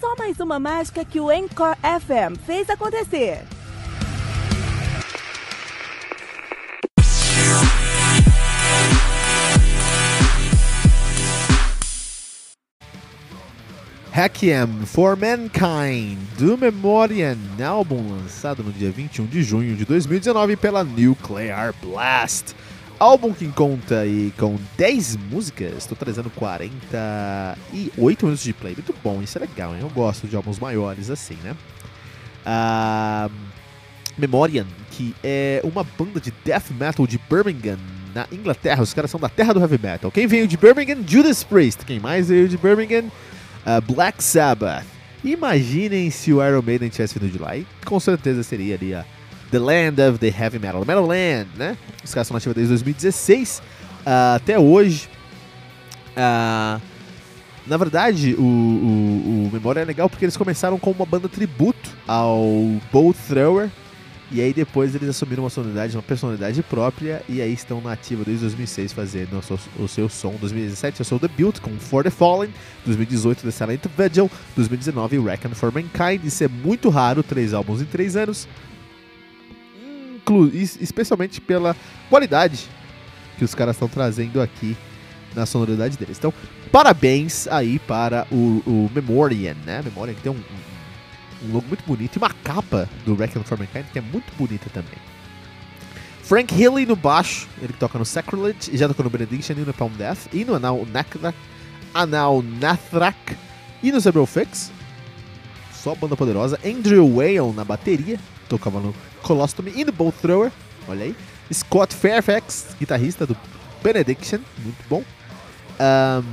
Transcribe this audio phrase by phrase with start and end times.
[0.00, 3.42] Só mais uma mágica que o Encore FM fez acontecer.
[14.10, 20.84] Requiem for Mankind, do Memoriam, álbum lançado no dia 21 de junho de 2019 pela
[20.84, 22.54] Nuclear Blast.
[22.98, 28.74] Álbum que conta aí com 10 músicas, totalizando 48 minutos de play.
[28.74, 29.80] Muito bom, isso é legal, hein?
[29.80, 31.56] Eu gosto de álbuns maiores assim, né?
[32.46, 33.28] Ah,
[34.16, 37.78] Memoriam, que é uma banda de death metal de Birmingham,
[38.14, 38.82] na Inglaterra.
[38.82, 40.10] Os caras são da terra do heavy metal.
[40.10, 41.02] Quem veio de Birmingham?
[41.06, 41.84] Judas Priest.
[41.84, 43.06] Quem mais veio de Birmingham?
[43.66, 44.86] Uh, Black Sabbath.
[45.24, 47.56] Imaginem se o Iron Maiden tivesse vindo de lá.
[47.56, 49.04] E com certeza seria ali a
[49.54, 50.84] The Land of the Heavy Metal.
[50.84, 51.76] Metal Land, né?
[52.02, 53.62] Os caras são nativos desde 2016
[54.04, 55.08] uh, até hoje.
[56.10, 56.82] Uh,
[57.64, 61.88] na verdade, o, o, o Memória é legal porque eles começaram com uma banda tributo
[62.04, 62.42] ao
[62.92, 63.70] Bolt Thrower.
[64.32, 68.24] E aí depois eles assumiram uma sonoridade, uma personalidade própria e aí estão na ativa
[68.24, 70.34] desde 2006 fazendo o seu, o seu som.
[70.40, 72.50] 2017 é o seu debut com For the Fallen,
[72.84, 76.24] 2018 The Silent Vigil, 2019 Reckon for Mankind.
[76.24, 78.48] Isso é muito raro, três álbuns em três anos,
[80.24, 81.76] inclu especialmente pela
[82.08, 82.68] qualidade
[83.38, 84.76] que os caras estão trazendo aqui
[85.34, 86.16] na sonoridade deles.
[86.18, 86.32] Então,
[86.72, 89.82] parabéns aí para o, o Memoriam, né?
[89.82, 90.40] Memoriam que tem um,
[91.44, 94.70] um logo muito bonito e uma capa do Requiem for Mankind que é muito bonita
[94.70, 94.98] também.
[96.22, 99.92] Frank Healy no baixo, ele toca no Sacrilege já tocou no Benediction e no Palm
[99.92, 101.36] Death e no Anal Nathrak,
[101.92, 103.36] Anal Nathrak
[103.82, 104.72] e no Zebral Fix.
[105.84, 106.58] Só banda poderosa.
[106.64, 108.18] Andrew Whale na bateria,
[108.48, 110.50] tocava no Colostomy e no Bolt Thrower,
[110.88, 111.14] olha aí.
[111.52, 113.36] Scott Fairfax, guitarrista do
[113.82, 115.04] Benediction, muito bom.
[115.78, 116.24] Um,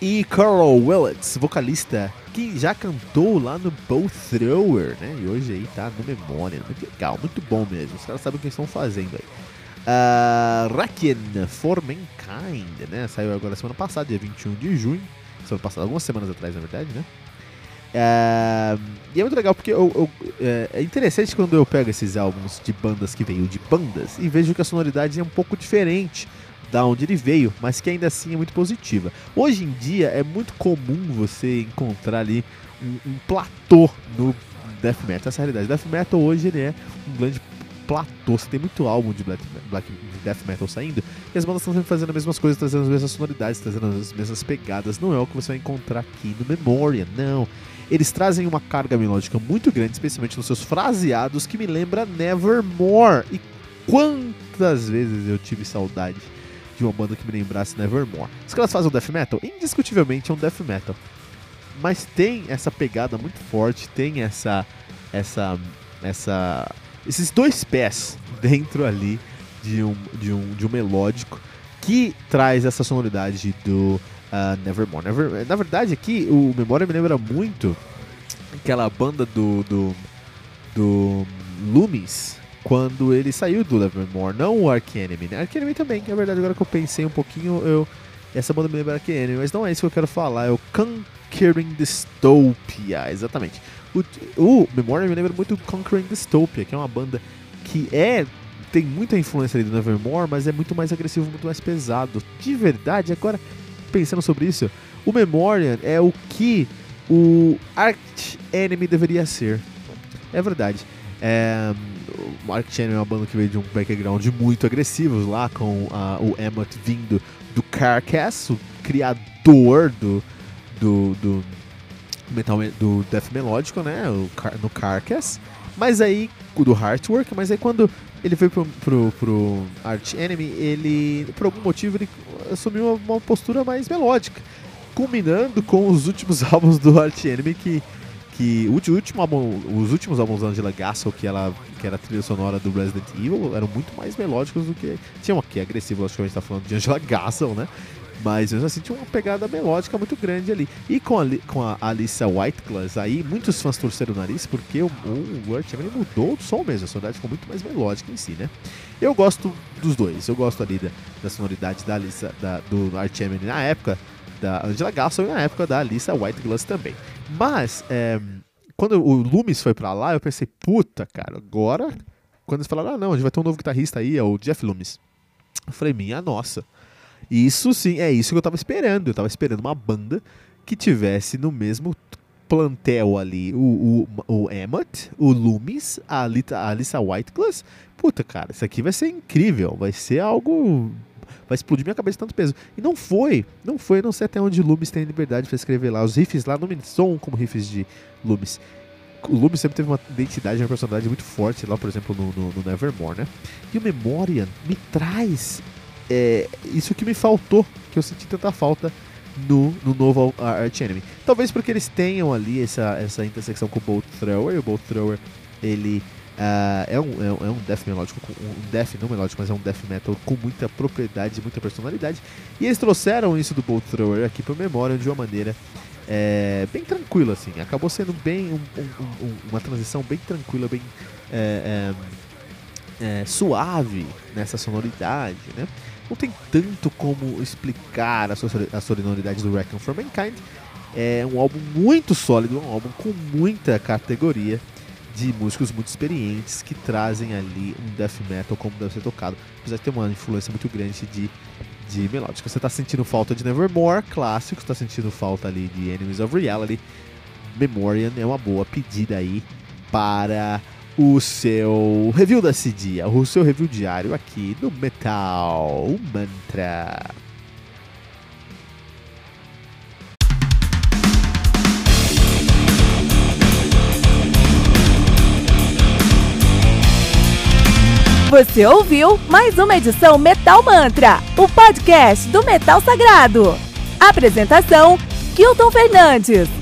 [0.00, 5.14] e Carl Willits, vocalista que já cantou lá no Bow Thrower, né?
[5.20, 6.62] E hoje aí tá no Memória.
[6.64, 7.94] Muito legal, muito bom mesmo.
[7.96, 9.24] Os caras sabem o que estão fazendo aí.
[9.84, 13.06] Uh, Raken for Mankind, né?
[13.06, 15.02] Saiu agora semana passada, dia 21 de junho.
[15.44, 17.04] Semana passada, algumas semanas atrás, na verdade, né?
[17.92, 18.80] Uh,
[19.14, 20.10] e é muito legal porque eu, eu,
[20.40, 24.28] é, é interessante quando eu pego esses álbuns de bandas que veio de bandas e
[24.28, 26.26] vejo que a sonoridade é um pouco diferente
[26.70, 29.12] da onde ele veio, mas que ainda assim é muito positiva.
[29.36, 32.42] Hoje em dia é muito comum você encontrar ali
[32.82, 34.34] um, um platô no
[34.80, 35.28] death metal.
[35.28, 35.68] Essa é a realidade.
[35.68, 36.74] Death metal hoje ele é
[37.06, 37.42] um grande
[37.86, 38.38] platô.
[38.38, 41.04] Você tem muito álbum de black, black de death metal saindo
[41.34, 44.10] e as bandas estão sempre fazendo as mesmas coisas, trazendo as mesmas sonoridades, trazendo as
[44.14, 44.98] mesmas pegadas.
[44.98, 47.46] Não é o que você vai encontrar aqui no Memoria, não.
[47.90, 53.26] Eles trazem uma carga melódica muito grande, especialmente nos seus fraseados, que me lembra Nevermore.
[53.30, 53.40] E
[53.86, 56.18] quantas vezes eu tive saudade
[56.76, 58.30] de uma banda que me lembrasse Nevermore.
[58.46, 59.40] Os caras fazem um death metal?
[59.42, 60.96] Indiscutivelmente é um death metal.
[61.80, 64.66] Mas tem essa pegada muito forte, tem essa
[65.12, 65.58] essa
[66.02, 66.70] essa
[67.06, 69.18] esses dois pés dentro ali
[69.62, 71.40] de um de um de um melódico
[71.80, 74.00] que traz essa sonoridade do
[74.32, 75.04] uh, Nevermore.
[75.04, 77.76] Never, na verdade aqui o Memória me lembra muito
[78.54, 79.94] aquela banda do do,
[80.74, 81.26] do
[81.72, 85.48] Loomis, quando ele saiu do Nevermore, não o Enemy, né?
[85.54, 87.86] Enemy também, é verdade, agora que eu pensei um pouquinho, eu
[88.34, 90.50] essa banda me lembra Ark Enemy, mas não é isso que eu quero falar, é
[90.50, 93.60] o Conquering Dystopia, exatamente.
[93.94, 94.02] O,
[94.38, 97.20] o Memoria me lembra muito Conquering Dystopia, que é uma banda
[97.64, 98.26] que é
[98.72, 102.22] tem muita influência ali do Nevermore, mas é muito mais agressivo, muito mais pesado.
[102.40, 103.38] De verdade, agora
[103.92, 104.70] pensando sobre isso,
[105.04, 106.66] o Memoriam é o que
[107.08, 109.60] o Arch Enemy deveria ser.
[110.32, 110.78] É verdade.
[111.20, 111.74] É,
[112.46, 115.86] o Arch Enemy é uma banda que veio de um background muito agressivo lá, com
[116.20, 117.20] o Emmett vindo
[117.54, 120.22] do Carcass, o criador do,
[120.80, 121.44] do, do
[122.30, 124.04] metal do death melódico, né,
[124.60, 125.38] no Carcass.
[125.76, 127.88] Mas aí, do Heartwork, mas aí quando
[128.22, 132.08] ele foi pro, pro, pro Arch Enemy, ele, por algum motivo, ele
[132.50, 134.40] assumiu uma, uma postura mais melódica,
[134.94, 137.82] culminando com os últimos álbuns do Arch Enemy que
[138.32, 141.98] que o último álbum, os últimos álbuns da Angela Gassel, que ela que era a
[141.98, 145.62] trilha sonora do Resident Evil, eram muito mais melódicos do que tinha uma que é
[145.62, 147.68] agressivo, logicamente tá falando de Angela Gassel, né?
[148.22, 150.68] Mas mesmo assim tinha uma pegada melódica muito grande ali.
[150.88, 154.90] E com a, com a Alissa Whiteglass aí, muitos fãs torceram o nariz porque o,
[155.56, 158.48] Arch Enemy mudou o som mesmo, a sonoridade ficou muito mais melódica em si, né?
[159.00, 159.52] Eu gosto
[159.82, 160.90] dos dois, eu gosto ali da,
[161.22, 163.98] da sonoridade da Alissa, da, do Arch Enemy na época,
[164.40, 166.94] da Angela Gassel e na época da Alissa Whiteglass também.
[167.36, 168.20] Mas, é,
[168.76, 171.88] quando o Loomis foi pra lá, eu pensei, puta, cara, agora.
[172.44, 174.36] Quando eles falaram, ah, não, a gente vai ter um novo guitarrista aí, é o
[174.36, 174.98] Jeff Loomis.
[175.66, 176.64] Eu falei, minha nossa.
[177.30, 179.08] Isso sim, é isso que eu tava esperando.
[179.08, 180.22] Eu tava esperando uma banda
[180.64, 181.94] que tivesse no mesmo
[182.48, 186.22] plantel ali o, o, o Emmett, o Loomis, a,
[186.68, 187.64] Alissa Whiteglass.
[187.96, 189.76] Puta, cara, isso aqui vai ser incrível.
[189.78, 190.90] Vai ser algo
[191.48, 192.54] vai explodir minha cabeça tanto peso.
[192.76, 196.02] E não foi, não foi, não sei até onde Loomis tem liberdade para escrever lá.
[196.02, 197.86] Os riffs lá não me são como riffs de
[198.24, 198.60] Loomis.
[199.28, 202.52] O Loomis sempre teve uma identidade, uma personalidade muito forte lá, por exemplo, no, no,
[202.52, 203.28] no Nevermore, né?
[203.72, 205.62] E o Memoriam me traz
[206.10, 208.92] é, isso que me faltou, que eu senti tanta falta
[209.48, 211.02] no, no novo Arch Enemy.
[211.24, 214.80] Talvez porque eles tenham ali essa, essa intersecção com o Bolt Thrower, e o Bolt
[214.88, 215.18] Thrower,
[215.62, 216.02] ele
[216.32, 219.84] Uh, é, um, é, um death melódico, um death não melódico, mas é um death
[219.88, 222.22] metal com muita propriedade, muita personalidade.
[222.58, 225.54] E eles trouxeram isso do Bolt Thrower aqui para memória de uma maneira
[226.08, 227.52] é, bem tranquila, assim.
[227.60, 228.60] Acabou sendo bem um,
[229.22, 230.80] um, uma transição bem tranquila, bem
[231.30, 231.94] é, é,
[233.02, 235.66] é, suave nessa sonoridade, né?
[236.08, 240.34] Não tem tanto como explicar a, a sonoridade do Reckon for Mankind.
[240.94, 244.60] É um álbum muito sólido, um álbum com muita categoria
[245.14, 249.76] de músicos muito experientes que trazem ali um death metal como deve ser tocado, apesar
[249.76, 251.30] de ter uma influência muito grande de,
[251.88, 252.48] de melódica.
[252.48, 256.78] Você está sentindo falta de Nevermore, clássico, está sentindo falta ali de Enemies of Reality,
[257.56, 259.42] Memoriam é uma boa pedida aí
[259.90, 260.60] para
[260.96, 267.10] o seu review da CD, o seu review diário aqui no Metal Mantra.
[278.30, 283.54] Você ouviu mais uma edição Metal Mantra, o podcast do Metal Sagrado.
[284.00, 284.98] Apresentação:
[285.36, 286.61] Kilton Fernandes.